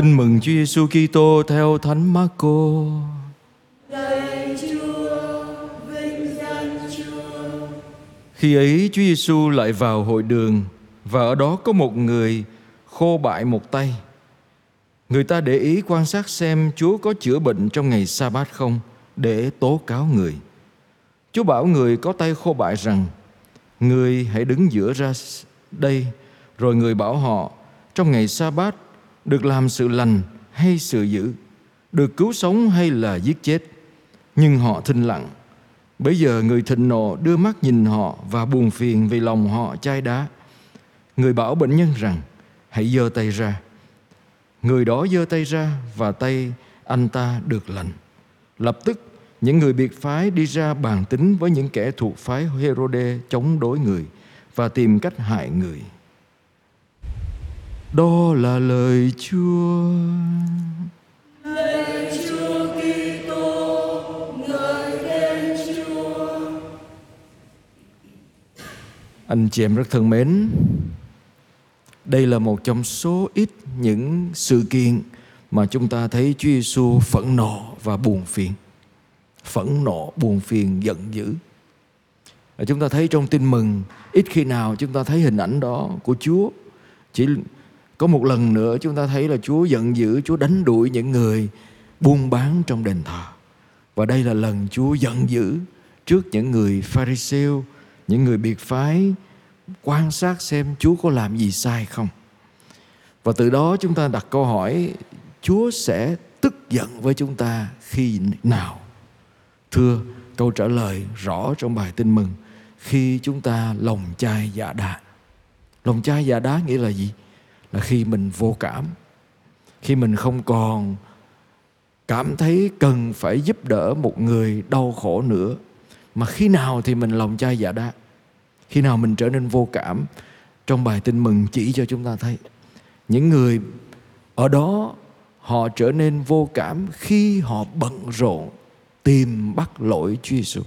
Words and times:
Tin 0.00 0.16
mừng 0.16 0.40
Chúa 0.40 0.52
Giêsu 0.52 0.86
Kitô 0.86 1.42
theo 1.48 1.78
Thánh 1.78 2.12
Marco. 2.12 2.84
Khi 8.34 8.54
ấy 8.54 8.90
Chúa 8.92 9.02
Giêsu 9.02 9.50
lại 9.50 9.72
vào 9.72 10.04
hội 10.04 10.22
đường 10.22 10.62
và 11.04 11.20
ở 11.20 11.34
đó 11.34 11.56
có 11.56 11.72
một 11.72 11.96
người 11.96 12.44
khô 12.86 13.20
bại 13.22 13.44
một 13.44 13.70
tay. 13.70 13.94
Người 15.08 15.24
ta 15.24 15.40
để 15.40 15.58
ý 15.58 15.82
quan 15.86 16.06
sát 16.06 16.28
xem 16.28 16.70
Chúa 16.76 16.96
có 16.96 17.14
chữa 17.20 17.38
bệnh 17.38 17.68
trong 17.68 17.88
ngày 17.88 18.06
sa 18.06 18.30
bát 18.30 18.52
không 18.52 18.80
để 19.16 19.50
tố 19.50 19.80
cáo 19.86 20.04
người. 20.04 20.34
Chúa 21.32 21.44
bảo 21.44 21.66
người 21.66 21.96
có 21.96 22.12
tay 22.12 22.34
khô 22.34 22.52
bại 22.52 22.76
rằng, 22.76 23.06
Người 23.80 24.24
hãy 24.24 24.44
đứng 24.44 24.72
giữa 24.72 24.92
ra 24.92 25.12
đây 25.70 26.06
Rồi 26.58 26.74
người 26.74 26.94
bảo 26.94 27.16
họ, 27.16 27.50
Trong 27.94 28.10
ngày 28.10 28.28
sa 28.28 28.50
bát 28.50 28.74
được 29.24 29.44
làm 29.44 29.68
sự 29.68 29.88
lành 29.88 30.22
hay 30.52 30.78
sự 30.78 31.02
dữ, 31.02 31.32
Được 31.92 32.16
cứu 32.16 32.32
sống 32.32 32.70
hay 32.70 32.90
là 32.90 33.16
giết 33.16 33.42
chết. 33.42 33.64
Nhưng 34.36 34.58
họ 34.58 34.80
thinh 34.80 35.02
lặng. 35.02 35.28
Bây 35.98 36.18
giờ 36.18 36.42
người 36.42 36.62
thịnh 36.62 36.88
nộ 36.88 37.16
đưa 37.22 37.36
mắt 37.36 37.56
nhìn 37.62 37.84
họ 37.84 38.18
Và 38.30 38.44
buồn 38.44 38.70
phiền 38.70 39.08
vì 39.08 39.20
lòng 39.20 39.48
họ 39.48 39.76
chai 39.76 40.00
đá. 40.00 40.26
Người 41.16 41.32
bảo 41.32 41.54
bệnh 41.54 41.76
nhân 41.76 41.88
rằng, 41.98 42.20
Hãy 42.68 42.88
giơ 42.88 43.08
tay 43.14 43.30
ra. 43.30 43.60
Người 44.62 44.84
đó 44.84 45.06
giơ 45.12 45.24
tay 45.24 45.44
ra 45.44 45.72
Và 45.96 46.12
tay 46.12 46.52
anh 46.84 47.08
ta 47.08 47.40
được 47.46 47.70
lành. 47.70 47.88
Lập 48.58 48.78
tức, 48.84 49.00
những 49.40 49.58
người 49.58 49.72
biệt 49.72 50.00
phái 50.00 50.30
đi 50.30 50.44
ra 50.44 50.74
bàn 50.74 51.04
tính 51.10 51.36
với 51.36 51.50
những 51.50 51.68
kẻ 51.68 51.90
thuộc 51.90 52.18
phái 52.18 52.48
Herode 52.48 53.18
chống 53.28 53.60
đối 53.60 53.78
người 53.78 54.04
và 54.54 54.68
tìm 54.68 54.98
cách 54.98 55.18
hại 55.18 55.50
người. 55.50 55.80
Đó 57.92 58.34
là 58.34 58.58
lời 58.58 59.12
Chúa. 59.18 59.90
Lời 61.44 62.18
Chúa 62.28 62.66
Kitô, 62.74 64.34
ngợi 64.48 64.98
khen 64.98 65.56
Chúa. 65.76 66.50
Anh 69.26 69.48
chị 69.52 69.64
em 69.64 69.76
rất 69.76 69.90
thân 69.90 70.10
mến, 70.10 70.50
đây 72.04 72.26
là 72.26 72.38
một 72.38 72.64
trong 72.64 72.84
số 72.84 73.28
ít 73.34 73.50
những 73.80 74.30
sự 74.34 74.64
kiện 74.70 75.02
mà 75.50 75.66
chúng 75.66 75.88
ta 75.88 76.08
thấy 76.08 76.34
Chúa 76.38 76.48
Giêsu 76.48 76.98
phẫn 77.00 77.36
nộ 77.36 77.76
và 77.82 77.96
buồn 77.96 78.24
phiền 78.24 78.52
phẫn 79.44 79.84
nộ, 79.84 80.12
buồn 80.16 80.40
phiền, 80.40 80.84
giận 80.84 80.98
dữ. 81.10 81.34
Và 82.56 82.64
chúng 82.64 82.80
ta 82.80 82.88
thấy 82.88 83.08
trong 83.08 83.26
tin 83.26 83.50
mừng, 83.50 83.82
ít 84.12 84.24
khi 84.30 84.44
nào 84.44 84.76
chúng 84.76 84.92
ta 84.92 85.02
thấy 85.02 85.20
hình 85.20 85.36
ảnh 85.36 85.60
đó 85.60 85.90
của 86.02 86.16
Chúa. 86.20 86.50
Chỉ 87.12 87.26
có 88.00 88.06
một 88.06 88.24
lần 88.24 88.52
nữa 88.52 88.76
chúng 88.80 88.94
ta 88.94 89.06
thấy 89.06 89.28
là 89.28 89.36
Chúa 89.36 89.64
giận 89.64 89.96
dữ, 89.96 90.20
Chúa 90.20 90.36
đánh 90.36 90.64
đuổi 90.64 90.90
những 90.90 91.10
người 91.10 91.48
buôn 92.00 92.30
bán 92.30 92.62
trong 92.66 92.84
đền 92.84 93.02
thờ. 93.04 93.22
Và 93.94 94.06
đây 94.06 94.24
là 94.24 94.34
lần 94.34 94.68
Chúa 94.70 94.94
giận 94.94 95.30
dữ 95.30 95.58
trước 96.06 96.26
những 96.32 96.50
người 96.50 96.82
Pharisêu, 96.82 97.64
những 98.08 98.24
người 98.24 98.38
biệt 98.38 98.58
phái 98.58 99.14
quan 99.82 100.10
sát 100.10 100.42
xem 100.42 100.74
Chúa 100.78 100.94
có 101.02 101.10
làm 101.10 101.36
gì 101.36 101.50
sai 101.50 101.84
không. 101.84 102.08
Và 103.24 103.32
từ 103.36 103.50
đó 103.50 103.76
chúng 103.76 103.94
ta 103.94 104.08
đặt 104.08 104.26
câu 104.30 104.44
hỏi 104.44 104.94
Chúa 105.42 105.70
sẽ 105.70 106.16
tức 106.40 106.54
giận 106.70 107.00
với 107.00 107.14
chúng 107.14 107.34
ta 107.34 107.68
khi 107.80 108.20
nào? 108.42 108.80
Thưa, 109.70 110.00
câu 110.36 110.50
trả 110.50 110.64
lời 110.64 111.06
rõ 111.16 111.54
trong 111.58 111.74
bài 111.74 111.92
tin 111.96 112.14
mừng 112.14 112.30
khi 112.78 113.18
chúng 113.22 113.40
ta 113.40 113.74
lòng 113.80 114.02
chai 114.18 114.50
dạ 114.54 114.72
đá. 114.72 115.00
Lòng 115.84 116.02
chai 116.02 116.26
dạ 116.26 116.38
đá 116.38 116.60
nghĩa 116.66 116.78
là 116.78 116.88
gì? 116.88 117.10
Là 117.72 117.80
khi 117.80 118.04
mình 118.04 118.30
vô 118.30 118.56
cảm, 118.60 118.84
khi 119.82 119.96
mình 119.96 120.16
không 120.16 120.42
còn 120.42 120.96
cảm 122.08 122.36
thấy 122.36 122.70
cần 122.78 123.12
phải 123.12 123.40
giúp 123.40 123.64
đỡ 123.64 123.94
một 123.94 124.20
người 124.20 124.62
đau 124.68 124.92
khổ 124.92 125.22
nữa 125.22 125.56
mà 126.14 126.26
khi 126.26 126.48
nào 126.48 126.82
thì 126.82 126.94
mình 126.94 127.10
lòng 127.10 127.36
chai 127.36 127.58
dạ 127.58 127.72
đá 127.72 127.92
khi 128.68 128.80
nào 128.80 128.96
mình 128.96 129.16
trở 129.16 129.28
nên 129.28 129.48
vô 129.48 129.68
cảm? 129.72 130.04
Trong 130.66 130.84
bài 130.84 131.00
tin 131.00 131.18
mừng 131.18 131.46
chỉ 131.52 131.72
cho 131.72 131.84
chúng 131.84 132.04
ta 132.04 132.16
thấy 132.16 132.38
những 133.08 133.28
người 133.28 133.60
ở 134.34 134.48
đó 134.48 134.94
họ 135.38 135.68
trở 135.68 135.92
nên 135.92 136.22
vô 136.22 136.48
cảm 136.54 136.86
khi 136.92 137.40
họ 137.40 137.64
bận 137.74 138.10
rộn 138.10 138.50
tìm 139.02 139.54
bắt 139.54 139.80
lỗi 139.80 140.18
Chúa 140.22 140.36
Giêsu. 140.36 140.62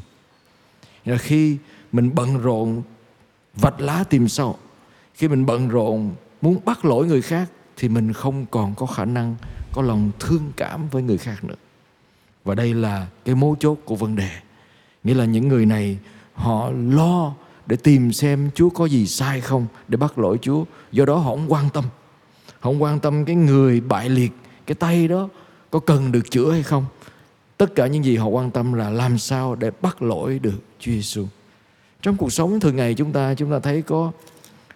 Là 1.05 1.17
khi 1.17 1.57
mình 1.91 2.15
bận 2.15 2.37
rộn 2.37 2.81
vạch 3.53 3.81
lá 3.81 4.03
tìm 4.09 4.27
sâu, 4.27 4.57
khi 5.15 5.27
mình 5.27 5.45
bận 5.45 5.67
rộn 5.67 6.11
muốn 6.43 6.59
bắt 6.65 6.85
lỗi 6.85 7.07
người 7.07 7.21
khác 7.21 7.49
thì 7.77 7.89
mình 7.89 8.13
không 8.13 8.45
còn 8.51 8.75
có 8.75 8.85
khả 8.85 9.05
năng 9.05 9.35
có 9.71 9.81
lòng 9.81 10.11
thương 10.19 10.51
cảm 10.57 10.89
với 10.89 11.03
người 11.03 11.17
khác 11.17 11.43
nữa. 11.43 11.55
Và 12.43 12.55
đây 12.55 12.73
là 12.73 13.07
cái 13.25 13.35
mấu 13.35 13.55
chốt 13.59 13.77
của 13.85 13.95
vấn 13.95 14.15
đề. 14.15 14.29
Nghĩa 15.03 15.13
là 15.13 15.25
những 15.25 15.47
người 15.47 15.65
này 15.65 15.97
họ 16.33 16.71
lo 16.89 17.33
để 17.65 17.75
tìm 17.75 18.13
xem 18.13 18.49
Chúa 18.55 18.69
có 18.69 18.85
gì 18.85 19.07
sai 19.07 19.41
không 19.41 19.65
để 19.87 19.97
bắt 19.97 20.17
lỗi 20.17 20.37
Chúa. 20.41 20.63
Do 20.91 21.05
đó 21.05 21.15
họ 21.15 21.29
không 21.29 21.51
quan 21.53 21.69
tâm. 21.69 21.83
Họ 22.47 22.71
không 22.71 22.83
quan 22.83 22.99
tâm 22.99 23.25
cái 23.25 23.35
người 23.35 23.81
bại 23.81 24.09
liệt, 24.09 24.31
cái 24.65 24.75
tay 24.75 25.07
đó 25.07 25.29
có 25.71 25.79
cần 25.79 26.11
được 26.11 26.31
chữa 26.31 26.51
hay 26.51 26.63
không 26.63 26.85
tất 27.57 27.75
cả 27.75 27.87
những 27.87 28.05
gì 28.05 28.17
họ 28.17 28.27
quan 28.27 28.51
tâm 28.51 28.73
là 28.73 28.89
làm 28.89 29.17
sao 29.17 29.55
để 29.55 29.71
bắt 29.81 30.01
lỗi 30.01 30.39
được 30.39 30.59
Chúa 30.79 30.91
Giêsu. 30.91 31.25
Trong 32.01 32.17
cuộc 32.17 32.33
sống 32.33 32.59
thường 32.59 32.75
ngày 32.75 32.93
chúng 32.93 33.11
ta 33.11 33.33
chúng 33.33 33.51
ta 33.51 33.59
thấy 33.59 33.81
có 33.81 34.11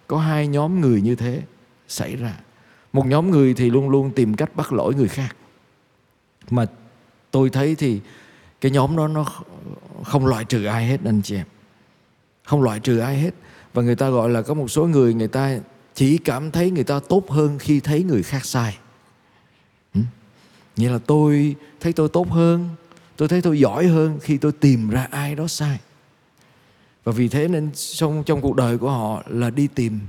có 0.06 0.18
hai 0.18 0.46
nhóm 0.46 0.80
người 0.80 1.00
như 1.00 1.14
thế 1.14 1.42
xảy 1.88 2.16
ra. 2.16 2.36
Một 2.92 3.06
nhóm 3.06 3.30
người 3.30 3.54
thì 3.54 3.70
luôn 3.70 3.88
luôn 3.88 4.10
tìm 4.10 4.34
cách 4.34 4.56
bắt 4.56 4.72
lỗi 4.72 4.94
người 4.94 5.08
khác. 5.08 5.36
Mà 6.50 6.66
tôi 7.30 7.50
thấy 7.50 7.74
thì 7.74 8.00
cái 8.60 8.72
nhóm 8.72 8.96
đó 8.96 9.08
nó 9.08 9.24
không 10.04 10.26
loại 10.26 10.44
trừ 10.44 10.64
ai 10.64 10.86
hết 10.86 11.00
anh 11.04 11.22
chị 11.22 11.36
em. 11.36 11.46
Không 12.44 12.62
loại 12.62 12.80
trừ 12.80 12.98
ai 12.98 13.18
hết. 13.20 13.34
Và 13.74 13.82
người 13.82 13.96
ta 13.96 14.10
gọi 14.10 14.30
là 14.30 14.42
có 14.42 14.54
một 14.54 14.68
số 14.68 14.86
người 14.86 15.14
người 15.14 15.28
ta 15.28 15.58
chỉ 15.94 16.18
cảm 16.18 16.50
thấy 16.50 16.70
người 16.70 16.84
ta 16.84 17.00
tốt 17.08 17.30
hơn 17.30 17.58
khi 17.58 17.80
thấy 17.80 18.02
người 18.02 18.22
khác 18.22 18.44
sai. 18.44 18.78
Nghĩa 20.76 20.90
là 20.90 20.98
tôi 21.06 21.56
thấy 21.80 21.92
tôi 21.92 22.08
tốt 22.08 22.28
hơn, 22.30 22.68
tôi 23.16 23.28
thấy 23.28 23.42
tôi 23.42 23.60
giỏi 23.60 23.86
hơn 23.86 24.18
khi 24.22 24.36
tôi 24.36 24.52
tìm 24.52 24.90
ra 24.90 25.08
ai 25.10 25.34
đó 25.34 25.46
sai. 25.46 25.78
Và 27.04 27.12
vì 27.12 27.28
thế 27.28 27.48
nên 27.48 27.70
trong, 27.72 28.22
trong 28.26 28.40
cuộc 28.40 28.56
đời 28.56 28.78
của 28.78 28.90
họ 28.90 29.22
là 29.26 29.50
đi 29.50 29.66
tìm, 29.66 30.00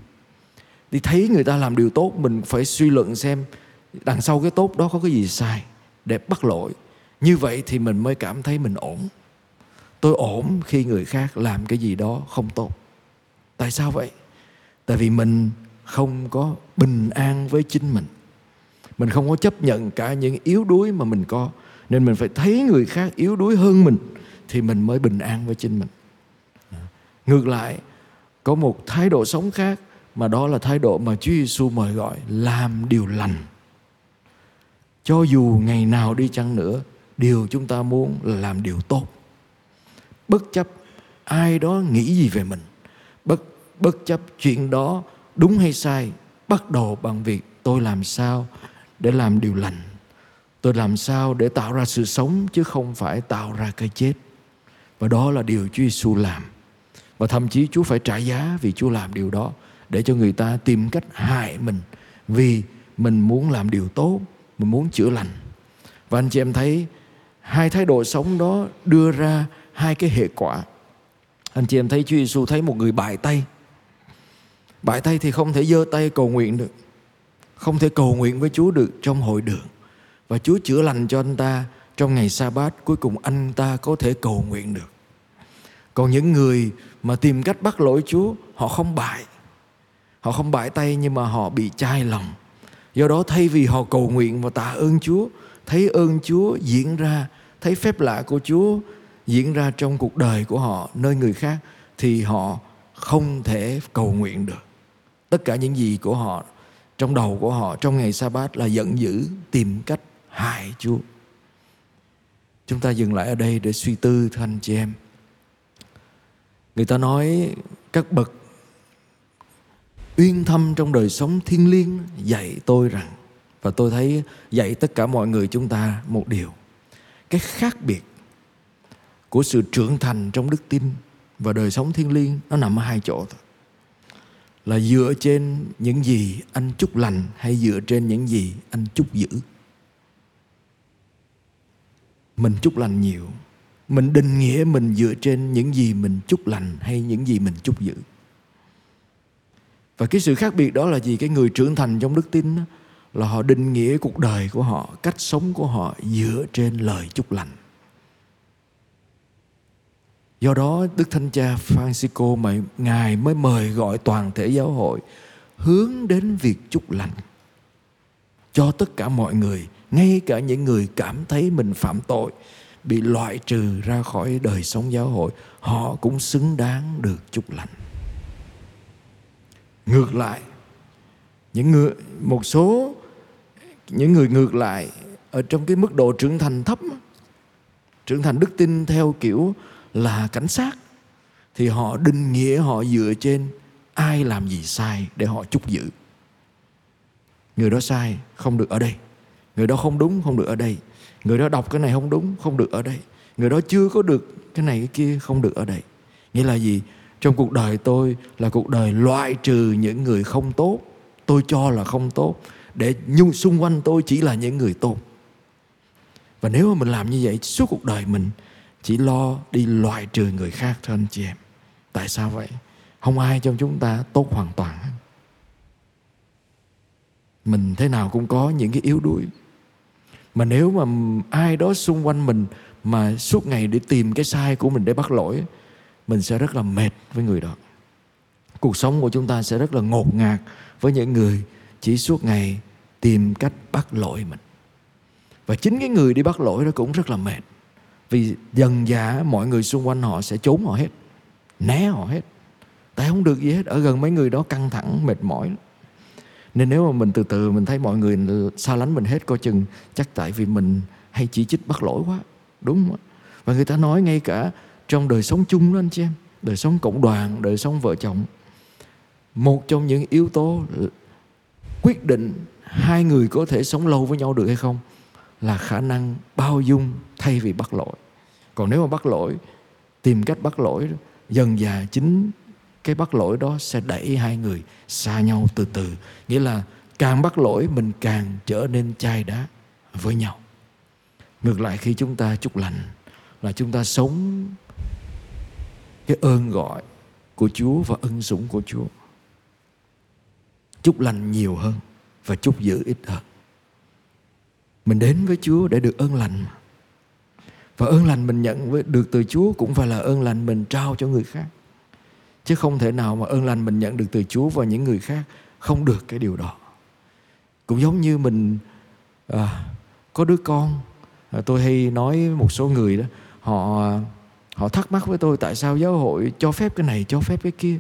đi 0.92 1.00
thấy 1.00 1.30
người 1.30 1.44
ta 1.44 1.58
làm 1.58 1.76
điều 1.76 1.90
tốt, 1.90 2.14
mình 2.18 2.42
phải 2.46 2.66
suy 2.66 2.90
luận 2.90 3.16
xem 3.16 3.46
đằng 4.06 4.22
sau 4.22 4.40
cái 4.40 4.52
tốt 4.52 4.78
đó 4.78 4.90
có 4.94 5.00
cái 5.00 5.12
gì 5.12 5.28
sai 5.28 5.64
để 6.06 6.18
bắt 6.28 6.44
lỗi. 6.44 6.72
Như 7.22 7.38
vậy 7.38 7.64
thì 7.66 7.80
mình 7.80 7.98
mới 7.98 8.16
cảm 8.16 8.44
thấy 8.44 8.60
mình 8.60 8.74
ổn. 8.74 8.98
Tôi 10.02 10.14
ổn 10.14 10.62
khi 10.66 10.86
người 10.86 11.06
khác 11.06 11.38
làm 11.38 11.66
cái 11.66 11.78
gì 11.78 11.96
đó 11.96 12.22
không 12.30 12.50
tốt. 12.56 12.72
Tại 13.58 13.72
sao 13.72 13.92
vậy? 13.92 14.12
Tại 14.86 14.98
vì 14.98 15.10
mình 15.10 15.50
không 15.84 16.30
có 16.30 16.56
bình 16.78 17.10
an 17.10 17.48
với 17.48 17.64
chính 17.64 17.94
mình 17.94 18.06
mình 19.00 19.10
không 19.10 19.30
có 19.30 19.36
chấp 19.36 19.64
nhận 19.64 19.92
cả 19.92 20.14
những 20.14 20.38
yếu 20.44 20.64
đuối 20.64 20.92
mà 20.92 21.06
mình 21.06 21.26
có 21.28 21.50
nên 21.90 22.06
mình 22.06 22.16
phải 22.16 22.30
thấy 22.36 22.62
người 22.62 22.86
khác 22.86 23.16
yếu 23.16 23.36
đuối 23.36 23.56
hơn 23.56 23.84
mình 23.84 23.98
thì 24.48 24.62
mình 24.62 24.82
mới 24.82 25.00
bình 25.00 25.20
an 25.20 25.46
với 25.46 25.56
chính 25.56 25.80
mình 25.80 25.88
ngược 27.26 27.48
lại 27.48 27.78
có 28.44 28.56
một 28.56 28.88
thái 28.88 29.10
độ 29.10 29.26
sống 29.26 29.52
khác 29.52 29.80
mà 30.16 30.28
đó 30.28 30.48
là 30.48 30.58
thái 30.58 30.80
độ 30.80 30.98
mà 30.98 31.16
Chúa 31.16 31.32
Giêsu 31.32 31.70
mời 31.70 31.94
gọi, 31.94 32.18
làm 32.28 32.90
điều 32.90 33.06
lành. 33.06 33.36
Cho 35.04 35.24
dù 35.24 35.62
ngày 35.64 35.86
nào 35.86 36.14
đi 36.14 36.28
chăng 36.28 36.56
nữa, 36.56 36.82
điều 37.18 37.48
chúng 37.50 37.68
ta 37.68 37.82
muốn 37.82 38.20
là 38.24 38.36
làm 38.36 38.64
điều 38.64 38.82
tốt. 38.82 39.08
Bất 40.28 40.44
chấp 40.54 40.68
ai 41.24 41.60
đó 41.60 41.72
nghĩ 41.92 42.16
gì 42.16 42.30
về 42.30 42.44
mình, 42.44 42.60
bất 43.26 43.42
bất 43.80 43.98
chấp 44.06 44.22
chuyện 44.40 44.70
đó 44.70 45.04
đúng 45.36 45.58
hay 45.58 45.74
sai, 45.74 46.12
bắt 46.48 46.72
đầu 46.72 46.98
bằng 47.02 47.24
việc 47.24 47.44
tôi 47.64 47.82
làm 47.82 48.04
sao 48.04 48.48
để 49.00 49.12
làm 49.12 49.42
điều 49.42 49.56
lành. 49.56 49.82
Tôi 50.62 50.74
làm 50.74 50.98
sao 50.98 51.34
để 51.34 51.50
tạo 51.50 51.74
ra 51.74 51.86
sự 51.86 52.06
sống 52.06 52.48
chứ 52.54 52.64
không 52.64 52.96
phải 52.96 53.22
tạo 53.22 53.54
ra 53.54 53.72
cái 53.78 53.90
chết. 53.96 54.14
Và 55.00 55.08
đó 55.08 55.32
là 55.32 55.42
điều 55.42 55.68
Chúa 55.68 55.84
Giêsu 55.84 56.16
làm. 56.16 56.44
Và 57.18 57.28
thậm 57.28 57.48
chí 57.48 57.68
Chúa 57.72 57.84
phải 57.84 58.00
trả 58.00 58.18
giá 58.18 58.58
vì 58.62 58.72
Chúa 58.72 58.90
làm 58.90 59.14
điều 59.14 59.30
đó 59.30 59.52
để 59.90 60.02
cho 60.02 60.16
người 60.16 60.32
ta 60.32 60.58
tìm 60.66 60.90
cách 60.90 61.04
hại 61.14 61.58
mình. 61.58 61.80
Vì 62.28 62.64
mình 62.98 63.22
muốn 63.22 63.52
làm 63.52 63.70
điều 63.70 63.88
tốt, 63.88 64.20
mình 64.58 64.72
muốn 64.72 64.90
chữa 64.90 65.10
lành. 65.10 65.28
Và 66.10 66.20
anh 66.20 66.30
chị 66.30 66.42
em 66.42 66.54
thấy, 66.54 66.86
hai 67.42 67.70
thái 67.70 67.86
độ 67.86 68.04
sống 68.04 68.38
đó 68.38 68.68
đưa 68.86 69.12
ra 69.12 69.46
hai 69.74 69.96
cái 69.96 70.10
hệ 70.10 70.28
quả. 70.36 70.64
Anh 71.54 71.66
chị 71.66 71.80
em 71.80 71.88
thấy 71.88 72.04
Chúa 72.04 72.18
Giêsu 72.18 72.46
thấy 72.46 72.62
một 72.62 72.78
người 72.78 72.92
bại 72.92 73.18
tay. 73.18 73.44
Bại 74.84 75.02
tay 75.02 75.18
thì 75.18 75.32
không 75.32 75.54
thể 75.54 75.66
giơ 75.66 75.86
tay 75.92 76.10
cầu 76.10 76.30
nguyện 76.30 76.58
được. 76.58 76.72
Không 77.56 77.80
thể 77.80 77.90
cầu 77.90 78.16
nguyện 78.16 78.40
với 78.40 78.50
Chúa 78.50 78.72
được 78.72 78.92
trong 79.02 79.22
hội 79.22 79.42
đường. 79.42 79.68
Và 80.28 80.38
Chúa 80.38 80.60
chữa 80.64 80.82
lành 80.82 81.08
cho 81.08 81.20
anh 81.20 81.36
ta 81.36 81.66
trong 81.98 82.16
ngày 82.16 82.30
sa 82.30 82.50
bát 82.50 82.86
cuối 82.86 82.96
cùng 82.96 83.16
anh 83.24 83.54
ta 83.54 83.78
có 83.78 83.96
thể 83.96 84.14
cầu 84.22 84.46
nguyện 84.50 84.74
được. 84.74 84.92
Còn 85.94 86.12
những 86.12 86.34
người 86.34 86.72
mà 87.04 87.16
tìm 87.16 87.44
cách 87.44 87.62
bắt 87.62 87.82
lỗi 87.82 88.04
Chúa, 88.06 88.34
họ 88.56 88.68
không 88.68 88.96
bại 88.96 89.26
họ 90.22 90.32
không 90.32 90.52
bãi 90.52 90.70
tay 90.70 90.96
nhưng 90.96 91.14
mà 91.14 91.26
họ 91.26 91.50
bị 91.50 91.72
chai 91.76 92.04
lòng. 92.04 92.34
Do 92.94 93.08
đó 93.08 93.24
thay 93.28 93.48
vì 93.48 93.66
họ 93.66 93.84
cầu 93.84 94.10
nguyện 94.10 94.42
và 94.42 94.50
tạ 94.50 94.72
ơn 94.72 95.00
chúa, 95.00 95.28
thấy 95.66 95.90
ơn 95.90 96.20
chúa 96.24 96.56
diễn 96.56 96.96
ra, 96.96 97.28
thấy 97.62 97.76
phép 97.76 98.00
lạ 98.00 98.22
của 98.22 98.40
chúa 98.40 98.80
diễn 99.28 99.54
ra 99.54 99.72
trong 99.78 99.98
cuộc 99.98 100.18
đời 100.18 100.46
của 100.46 100.60
họ 100.60 100.90
nơi 100.94 101.16
người 101.16 101.34
khác, 101.34 101.58
thì 101.98 102.22
họ 102.22 102.60
không 102.94 103.44
thể 103.44 103.80
cầu 103.94 104.12
nguyện 104.12 104.46
được. 104.46 104.64
Tất 105.30 105.46
cả 105.46 105.56
những 105.56 105.78
gì 105.78 105.98
của 105.98 106.16
họ, 106.16 106.44
trong 106.98 107.14
đầu 107.14 107.38
của 107.42 107.52
họ 107.52 107.76
trong 107.76 107.98
ngày 107.98 108.14
sa 108.14 108.30
bát 108.30 108.58
là 108.58 108.66
giận 108.66 109.00
dữ 109.00 109.28
tìm 109.52 109.82
cách 109.86 110.00
hại 110.30 110.74
chúa. 110.80 110.98
Chúng 112.68 112.80
ta 112.80 112.90
dừng 112.90 113.14
lại 113.14 113.28
ở 113.28 113.36
đây 113.36 113.60
để 113.60 113.72
suy 113.72 113.96
tư, 113.96 114.30
thưa 114.32 114.44
anh 114.44 114.60
chị 114.62 114.76
em. 114.76 114.94
Người 116.76 116.86
ta 116.86 116.98
nói 116.98 117.56
các 117.94 118.12
bậc 118.12 118.34
uyên 120.20 120.46
thâm 120.46 120.74
trong 120.76 120.94
đời 120.94 121.10
sống 121.10 121.40
thiên 121.46 121.70
liêng 121.70 122.00
dạy 122.24 122.58
tôi 122.66 122.90
rằng, 122.90 123.08
và 123.62 123.72
tôi 123.72 123.92
thấy 123.92 124.24
dạy 124.52 124.76
tất 124.76 124.96
cả 124.96 125.08
mọi 125.08 125.28
người 125.28 125.48
chúng 125.48 125.68
ta 125.68 126.04
một 126.08 126.28
điều. 126.28 126.54
Cái 127.30 127.40
khác 127.40 127.78
biệt 127.86 128.04
của 129.30 129.44
sự 129.44 129.62
trưởng 129.72 129.98
thành 129.98 130.32
trong 130.32 130.50
đức 130.50 130.70
tin 130.70 130.84
và 131.40 131.54
đời 131.54 131.72
sống 131.72 131.94
thiên 131.94 132.12
liêng 132.12 132.40
nó 132.50 132.58
nằm 132.58 132.80
ở 132.80 132.84
hai 132.84 133.00
chỗ 133.04 133.26
thôi. 133.30 133.40
Là 134.66 134.80
dựa 134.80 135.14
trên 135.20 135.66
những 135.80 136.04
gì 136.04 136.42
anh 136.54 136.72
chúc 136.78 136.96
lành 136.96 137.24
hay 137.36 137.56
dựa 137.56 137.80
trên 137.88 138.08
những 138.08 138.28
gì 138.28 138.54
anh 138.70 138.86
chúc 138.94 139.14
giữ 139.14 139.28
mình 142.38 142.54
chúc 142.62 142.78
lành 142.78 143.02
nhiều. 143.02 143.28
Mình 143.88 144.14
định 144.14 144.40
nghĩa 144.40 144.64
mình 144.64 144.96
dựa 144.96 145.14
trên 145.22 145.54
những 145.54 145.76
gì 145.76 145.94
mình 145.94 146.20
chúc 146.28 146.48
lành 146.48 146.78
hay 146.82 147.02
những 147.02 147.28
gì 147.28 147.40
mình 147.40 147.54
chúc 147.64 147.80
giữ 147.80 147.94
và 150.00 150.08
cái 150.08 150.22
sự 150.22 150.36
khác 150.36 150.56
biệt 150.56 150.74
đó 150.74 150.86
là 150.86 151.00
gì? 151.00 151.18
Cái 151.18 151.30
người 151.30 151.50
trưởng 151.50 151.76
thành 151.76 152.00
trong 152.00 152.16
đức 152.16 152.32
tin 152.32 152.56
đó, 152.56 152.62
là 153.14 153.28
họ 153.28 153.42
định 153.42 153.74
nghĩa 153.74 153.98
cuộc 153.98 154.18
đời 154.18 154.50
của 154.52 154.64
họ 154.64 154.90
cách 155.04 155.16
sống 155.18 155.54
của 155.54 155.68
họ 155.68 155.96
dựa 156.04 156.46
trên 156.54 156.78
lời 156.78 157.08
chúc 157.14 157.32
lành. 157.32 157.48
Do 160.42 160.54
đó 160.54 160.88
đức 160.96 161.10
thánh 161.12 161.30
cha 161.30 161.56
francisco 161.68 162.36
mà 162.36 162.56
ngài 162.78 163.16
mới 163.16 163.36
mời 163.36 163.70
gọi 163.70 163.98
toàn 163.98 164.32
thể 164.36 164.48
giáo 164.48 164.72
hội 164.72 165.00
hướng 165.58 166.08
đến 166.08 166.36
việc 166.36 166.58
chúc 166.70 166.92
lành 166.92 167.12
cho 168.54 168.72
tất 168.72 168.98
cả 168.98 169.10
mọi 169.10 169.34
người 169.34 169.68
ngay 169.92 170.22
cả 170.26 170.40
những 170.40 170.66
người 170.66 170.88
cảm 170.96 171.26
thấy 171.28 171.50
mình 171.50 171.74
phạm 171.74 172.00
tội 172.08 172.32
bị 172.84 173.02
loại 173.02 173.40
trừ 173.46 173.82
ra 173.82 174.02
khỏi 174.02 174.40
đời 174.44 174.64
sống 174.64 174.92
giáo 174.92 175.08
hội 175.08 175.32
họ 175.60 175.96
cũng 175.96 176.20
xứng 176.20 176.58
đáng 176.58 177.02
được 177.02 177.18
chúc 177.32 177.52
lành 177.52 177.68
ngược 179.92 180.16
lại. 180.16 180.42
Những 181.54 181.72
người, 181.72 181.92
một 182.20 182.46
số, 182.46 182.96
những 183.90 184.14
người 184.14 184.28
ngược 184.28 184.56
lại 184.56 184.90
ở 185.32 185.42
trong 185.42 185.66
cái 185.66 185.76
mức 185.76 185.96
độ 185.96 186.12
trưởng 186.12 186.38
thành 186.38 186.64
thấp 186.64 186.80
trưởng 188.06 188.22
thành 188.22 188.40
đức 188.40 188.58
tin 188.58 188.86
theo 188.86 189.16
kiểu 189.20 189.56
là 189.94 190.28
cảnh 190.32 190.48
sát, 190.48 190.78
thì 191.56 191.68
họ 191.68 191.98
định 191.98 192.32
nghĩa 192.32 192.58
họ 192.58 192.84
dựa 192.84 193.14
trên 193.20 193.50
ai 193.94 194.24
làm 194.24 194.48
gì 194.48 194.64
sai 194.64 195.08
để 195.16 195.26
họ 195.26 195.44
chúc 195.44 195.68
giữ. 195.68 195.90
Người 197.58 197.70
đó 197.70 197.80
sai, 197.80 198.20
không 198.36 198.58
được 198.58 198.70
ở 198.70 198.80
đây. 198.80 198.96
Người 199.56 199.68
đó 199.68 199.76
không 199.76 199.98
đúng, 199.98 200.22
không 200.24 200.38
được 200.38 200.48
ở 200.48 200.56
đây. 200.56 200.78
Người 201.24 201.38
đó 201.38 201.50
đọc 201.50 201.70
cái 201.70 201.82
này 201.82 201.92
không 201.92 202.10
đúng, 202.10 202.36
không 202.44 202.58
được 202.58 202.72
ở 202.72 202.82
đây. 202.82 203.00
Người 203.38 203.50
đó 203.50 203.62
chưa 203.68 203.90
có 203.90 204.02
được 204.02 204.54
cái 204.54 204.66
này, 204.66 204.80
cái 204.80 204.88
kia, 204.88 205.20
không 205.20 205.42
được 205.42 205.56
ở 205.56 205.66
đây. 205.66 205.82
Nghĩa 206.34 206.44
là 206.44 206.56
gì? 206.56 206.82
Trong 207.22 207.36
cuộc 207.36 207.52
đời 207.52 207.78
tôi 207.78 208.18
là 208.38 208.50
cuộc 208.50 208.70
đời 208.70 208.94
loại 208.94 209.36
trừ 209.36 209.76
những 209.80 210.04
người 210.04 210.24
không 210.24 210.52
tốt. 210.52 210.80
Tôi 211.26 211.42
cho 211.48 211.70
là 211.70 211.84
không 211.84 212.12
tốt. 212.12 212.36
Để 212.76 212.96
nhung 213.08 213.34
xung 213.34 213.62
quanh 213.62 213.82
tôi 213.86 214.04
chỉ 214.06 214.22
là 214.22 214.34
những 214.34 214.58
người 214.58 214.74
tốt. 214.74 214.98
Và 216.42 216.50
nếu 216.50 216.74
mà 216.74 216.80
mình 216.80 216.92
làm 216.92 217.10
như 217.10 217.20
vậy, 217.24 217.40
suốt 217.42 217.66
cuộc 217.70 217.86
đời 217.86 218.06
mình 218.06 218.30
chỉ 218.84 218.98
lo 218.98 219.40
đi 219.52 219.66
loại 219.66 220.06
trừ 220.06 220.32
người 220.38 220.52
khác 220.52 220.80
thôi 220.84 220.94
anh 220.94 221.06
chị 221.12 221.26
em. 221.26 221.36
Tại 221.94 222.08
sao 222.08 222.30
vậy? 222.30 222.48
Không 223.00 223.20
ai 223.20 223.40
trong 223.40 223.58
chúng 223.58 223.80
ta 223.80 224.04
tốt 224.14 224.28
hoàn 224.32 224.48
toàn 224.56 224.78
mình 227.50 227.76
thế 227.76 227.88
nào 227.88 228.10
cũng 228.10 228.28
có 228.28 228.50
những 228.50 228.72
cái 228.72 228.82
yếu 228.82 229.00
đuối. 229.00 229.24
Mà 230.36 230.46
nếu 230.46 230.72
mà 230.72 230.84
ai 231.30 231.58
đó 231.58 231.74
xung 231.74 232.08
quanh 232.08 232.26
mình 232.26 232.46
mà 232.84 233.16
suốt 233.18 233.48
ngày 233.48 233.68
để 233.68 233.80
tìm 233.88 234.14
cái 234.14 234.26
sai 234.26 234.56
của 234.56 234.70
mình 234.70 234.86
để 234.86 234.94
bắt 234.94 235.12
lỗi 235.12 235.44
mình 236.10 236.22
sẽ 236.22 236.38
rất 236.38 236.56
là 236.56 236.62
mệt 236.62 236.90
với 237.14 237.24
người 237.24 237.42
đó. 237.42 237.56
Cuộc 238.60 238.78
sống 238.78 239.02
của 239.02 239.10
chúng 239.10 239.28
ta 239.28 239.44
sẽ 239.44 239.58
rất 239.58 239.74
là 239.74 239.82
ngột 239.82 240.16
ngạt 240.16 240.40
với 240.82 240.94
những 240.94 241.14
người 241.14 241.44
chỉ 241.82 241.98
suốt 241.98 242.24
ngày 242.24 242.60
tìm 243.00 243.36
cách 243.36 243.54
bắt 243.72 243.88
lỗi 243.92 244.26
mình. 244.30 244.40
Và 245.46 245.56
chính 245.56 245.80
cái 245.80 245.90
người 245.90 246.14
đi 246.14 246.24
bắt 246.24 246.40
lỗi 246.40 246.66
đó 246.66 246.72
cũng 246.76 246.92
rất 246.92 247.10
là 247.10 247.18
mệt. 247.18 247.40
Vì 248.10 248.36
dần 248.54 248.88
dà, 248.88 249.24
mọi 249.24 249.48
người 249.48 249.64
xung 249.64 249.88
quanh 249.88 250.02
họ 250.02 250.22
sẽ 250.22 250.38
trốn 250.38 250.66
họ 250.66 250.74
hết, 250.74 250.88
né 251.60 251.88
họ 251.88 252.06
hết. 252.06 252.22
Tại 252.96 253.10
không 253.10 253.24
được 253.24 253.40
gì 253.40 253.52
hết, 253.52 253.66
ở 253.66 253.80
gần 253.80 254.02
mấy 254.02 254.12
người 254.12 254.30
đó 254.30 254.44
căng 254.44 254.70
thẳng, 254.70 255.06
mệt 255.06 255.24
mỏi 255.24 255.52
nên 256.56 256.70
nếu 256.70 256.92
mà 256.92 256.92
mình 256.92 257.12
từ 257.12 257.24
từ, 257.24 257.52
mình 257.52 257.66
thấy 257.66 257.80
mọi 257.80 257.98
người 257.98 258.18
xa 258.58 258.76
lánh 258.76 258.96
mình 258.96 259.06
hết, 259.06 259.26
coi 259.26 259.38
chừng 259.38 259.66
chắc 259.94 260.10
tại 260.14 260.32
vì 260.32 260.46
mình 260.46 260.82
hay 261.12 261.28
chỉ 261.32 261.46
trích 261.46 261.68
bắt 261.68 261.84
lỗi 261.84 262.04
quá, 262.06 262.20
đúng 262.62 262.90
không 262.90 263.00
và 263.46 263.54
người 263.54 263.66
ta 263.66 263.78
nói 263.78 264.02
ngay 264.02 264.20
cả 264.20 264.52
trong 264.90 265.08
đời 265.08 265.24
sống 265.24 265.46
chung 265.48 265.74
đó 265.74 265.80
anh 265.80 265.90
chị 265.90 266.02
em, 266.02 266.12
đời 266.42 266.56
sống 266.58 266.80
cộng 266.80 267.02
đoàn, 267.02 267.42
đời 267.42 267.58
sống 267.58 267.80
vợ 267.80 267.96
chồng. 267.96 268.24
Một 269.36 269.68
trong 269.68 269.88
những 269.88 270.06
yếu 270.10 270.30
tố 270.30 270.64
quyết 271.82 272.06
định 272.06 272.34
hai 272.64 273.04
người 273.04 273.28
có 273.28 273.46
thể 273.46 273.64
sống 273.64 273.88
lâu 273.88 274.06
với 274.06 274.18
nhau 274.18 274.34
được 274.34 274.48
hay 274.48 274.56
không 274.56 274.80
là 275.42 275.58
khả 275.58 275.82
năng 275.82 276.16
bao 276.36 276.62
dung 276.62 276.92
thay 277.18 277.40
vì 277.40 277.54
bắt 277.54 277.74
lỗi. 277.74 277.94
Còn 278.56 278.70
nếu 278.70 278.82
mà 278.82 278.88
bắt 278.88 279.06
lỗi, 279.06 279.36
tìm 280.02 280.24
cách 280.24 280.38
bắt 280.42 280.60
lỗi 280.60 280.90
dần 281.30 281.58
dà 281.58 281.86
chính 281.92 282.32
cái 282.84 282.96
bắt 282.96 283.16
lỗi 283.16 283.38
đó 283.38 283.58
sẽ 283.60 283.82
đẩy 283.82 284.18
hai 284.18 284.38
người 284.38 284.64
xa 284.88 285.20
nhau 285.20 285.48
từ 285.56 285.66
từ. 285.74 285.88
Nghĩa 286.28 286.40
là 286.40 286.64
càng 287.00 287.22
bắt 287.22 287.38
lỗi, 287.38 287.68
mình 287.76 287.92
càng 288.02 288.38
trở 288.46 288.68
nên 288.72 288.94
chai 288.98 289.24
đá 289.24 289.48
với 289.94 290.16
nhau. 290.16 290.40
Ngược 291.44 291.60
lại, 291.60 291.78
khi 291.78 291.94
chúng 291.94 292.16
ta 292.16 292.36
chúc 292.36 292.58
lành 292.58 292.74
là 293.42 293.52
chúng 293.52 293.72
ta 293.72 293.84
sống 293.84 294.46
cái 296.10 296.18
ơn 296.22 296.50
gọi 296.50 296.82
của 297.36 297.50
Chúa 297.54 297.82
và 297.82 297.96
ân 298.02 298.22
sủng 298.22 298.48
của 298.48 298.62
Chúa. 298.66 298.86
Chúc 300.82 301.00
lành 301.00 301.32
nhiều 301.32 301.56
hơn 301.56 301.74
và 302.26 302.36
chúc 302.36 302.60
giữ 302.60 302.84
ít 302.86 302.98
hơn. 303.06 303.24
Mình 304.86 305.00
đến 305.00 305.26
với 305.26 305.38
Chúa 305.42 305.68
để 305.68 305.80
được 305.80 305.98
ơn 305.98 306.16
lành 306.16 306.46
và 307.78 307.88
ơn 307.88 308.06
lành 308.06 308.28
mình 308.28 308.42
nhận 308.42 308.92
được 308.92 309.10
từ 309.12 309.24
Chúa 309.24 309.54
cũng 309.54 309.74
phải 309.74 309.88
là 309.88 309.98
ơn 309.98 310.22
lành 310.22 310.46
mình 310.46 310.66
trao 310.66 310.96
cho 310.96 311.08
người 311.08 311.24
khác. 311.24 311.46
Chứ 312.46 312.56
không 312.56 312.80
thể 312.80 312.92
nào 312.92 313.16
mà 313.16 313.26
ơn 313.26 313.46
lành 313.46 313.66
mình 313.66 313.80
nhận 313.80 313.98
được 313.98 314.06
từ 314.12 314.24
Chúa 314.24 314.50
và 314.50 314.66
những 314.66 314.84
người 314.84 315.00
khác 315.00 315.24
không 315.60 315.86
được 315.86 316.08
cái 316.08 316.20
điều 316.20 316.36
đó. 316.36 316.56
Cũng 317.66 317.82
giống 317.82 318.02
như 318.02 318.18
mình 318.18 318.58
à, 319.28 319.66
có 320.14 320.26
đứa 320.26 320.38
con 320.38 320.80
à, 321.32 321.42
tôi 321.46 321.62
hay 321.62 321.92
nói 321.92 322.18
một 322.18 322.52
số 322.52 322.70
người 322.70 322.98
đó 322.98 323.06
họ 323.42 323.92
họ 324.60 324.70
thắc 324.70 324.92
mắc 324.92 325.08
với 325.08 325.18
tôi 325.18 325.38
tại 325.38 325.56
sao 325.56 325.78
giáo 325.78 325.98
hội 325.98 326.34
cho 326.40 326.52
phép 326.52 326.76
cái 326.76 326.86
này, 326.86 327.06
cho 327.08 327.20
phép 327.20 327.40
cái 327.44 327.52
kia. 327.52 327.80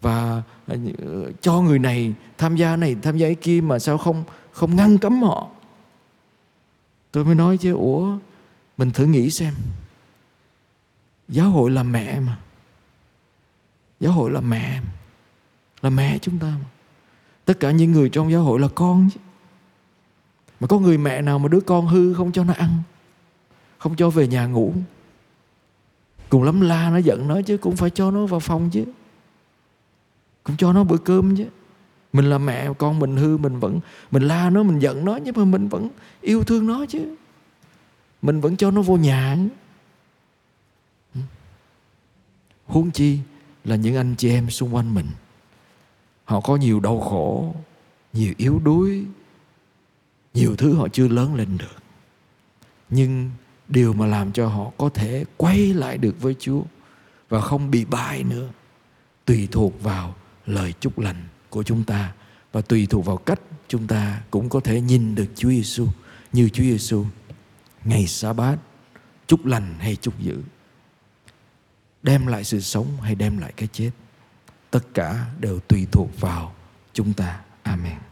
Và 0.00 0.42
ờ, 0.66 0.76
ờ, 0.98 1.32
cho 1.40 1.60
người 1.60 1.78
này 1.78 2.14
tham 2.38 2.56
gia 2.56 2.76
này, 2.76 2.96
tham 3.02 3.16
gia 3.16 3.26
cái 3.26 3.34
kia 3.34 3.60
mà 3.60 3.78
sao 3.78 3.98
không 3.98 4.24
không 4.52 4.76
ngăn 4.76 4.98
cấm 4.98 5.22
họ? 5.22 5.48
Tôi 7.12 7.24
mới 7.24 7.34
nói 7.34 7.56
chứ, 7.56 7.74
ủa, 7.74 8.18
mình 8.76 8.90
thử 8.90 9.06
nghĩ 9.06 9.30
xem. 9.30 9.54
Giáo 11.28 11.50
hội 11.50 11.70
là 11.70 11.82
mẹ 11.82 12.20
mà. 12.20 12.38
Giáo 14.00 14.12
hội 14.12 14.30
là 14.30 14.40
mẹ 14.40 14.80
là 15.82 15.90
mẹ 15.90 16.18
chúng 16.18 16.38
ta 16.38 16.46
mà. 16.46 16.66
Tất 17.44 17.60
cả 17.60 17.70
những 17.70 17.92
người 17.92 18.08
trong 18.08 18.32
giáo 18.32 18.42
hội 18.42 18.60
là 18.60 18.68
con 18.74 19.08
chứ. 19.14 19.20
Mà 20.60 20.66
có 20.66 20.78
người 20.78 20.98
mẹ 20.98 21.22
nào 21.22 21.38
mà 21.38 21.48
đứa 21.48 21.60
con 21.60 21.86
hư 21.86 22.14
không 22.14 22.32
cho 22.32 22.44
nó 22.44 22.52
ăn? 22.52 22.82
Không 23.78 23.96
cho 23.96 24.10
về 24.10 24.26
nhà 24.26 24.46
ngủ? 24.46 24.74
Cùng 26.28 26.42
lắm 26.42 26.60
la 26.60 26.90
nó 26.90 26.96
giận 26.96 27.28
nó 27.28 27.40
chứ, 27.42 27.56
cũng 27.56 27.76
phải 27.76 27.90
cho 27.90 28.10
nó 28.10 28.26
vào 28.26 28.40
phòng 28.40 28.70
chứ. 28.72 28.84
Cũng 30.42 30.56
cho 30.56 30.72
nó 30.72 30.84
bữa 30.84 30.96
cơm 30.96 31.36
chứ. 31.36 31.46
Mình 32.12 32.30
là 32.30 32.38
mẹ, 32.38 32.68
con 32.78 32.98
mình 32.98 33.16
hư, 33.16 33.36
mình 33.36 33.58
vẫn, 33.60 33.80
mình 34.10 34.22
la 34.22 34.50
nó, 34.50 34.62
mình 34.62 34.78
giận 34.78 35.04
nó, 35.04 35.18
nhưng 35.24 35.34
mà 35.36 35.44
mình 35.44 35.68
vẫn 35.68 35.88
yêu 36.20 36.44
thương 36.44 36.66
nó 36.66 36.86
chứ. 36.86 37.16
Mình 38.22 38.40
vẫn 38.40 38.56
cho 38.56 38.70
nó 38.70 38.82
vô 38.82 38.96
nhà. 38.96 39.38
Huống 42.66 42.90
chi 42.90 43.18
là 43.64 43.76
những 43.76 43.96
anh 43.96 44.14
chị 44.18 44.30
em 44.30 44.50
xung 44.50 44.74
quanh 44.74 44.94
mình, 44.94 45.06
họ 46.24 46.40
có 46.40 46.56
nhiều 46.56 46.80
đau 46.80 47.00
khổ, 47.00 47.54
nhiều 48.12 48.34
yếu 48.36 48.60
đuối, 48.64 49.04
nhiều 50.34 50.56
thứ 50.56 50.74
họ 50.74 50.88
chưa 50.88 51.08
lớn 51.08 51.34
lên 51.34 51.58
được. 51.58 51.82
Nhưng 52.90 53.30
điều 53.68 53.92
mà 53.92 54.06
làm 54.06 54.32
cho 54.32 54.48
họ 54.48 54.70
có 54.76 54.88
thể 54.88 55.24
quay 55.36 55.74
lại 55.74 55.98
được 55.98 56.20
với 56.20 56.36
chúa 56.38 56.62
và 57.28 57.40
không 57.40 57.70
bị 57.70 57.84
bại 57.84 58.24
nữa, 58.24 58.48
tùy 59.24 59.48
thuộc 59.52 59.82
vào 59.82 60.14
lời 60.46 60.74
chúc 60.80 60.98
lành 60.98 61.28
của 61.50 61.62
chúng 61.62 61.84
ta 61.84 62.12
và 62.52 62.60
tùy 62.60 62.86
thuộc 62.90 63.04
vào 63.04 63.16
cách 63.16 63.40
chúng 63.68 63.86
ta 63.86 64.20
cũng 64.30 64.48
có 64.48 64.60
thể 64.60 64.80
nhìn 64.80 65.14
được 65.14 65.26
Chúa 65.34 65.48
Giêsu 65.48 65.86
như 66.32 66.48
Chúa 66.48 66.62
Giêsu 66.62 67.04
ngày 67.84 68.06
sa 68.06 68.32
bát 68.32 68.56
chúc 69.26 69.46
lành 69.46 69.74
hay 69.78 69.96
chúc 69.96 70.18
dữ, 70.20 70.42
đem 72.02 72.26
lại 72.26 72.44
sự 72.44 72.60
sống 72.60 72.86
hay 73.00 73.14
đem 73.14 73.38
lại 73.38 73.52
cái 73.56 73.68
chết. 73.72 73.90
Tất 74.70 74.94
cả 74.94 75.26
đều 75.40 75.60
tùy 75.60 75.86
thuộc 75.92 76.20
vào 76.20 76.54
chúng 76.92 77.12
ta. 77.12 77.40
Amen. 77.62 78.05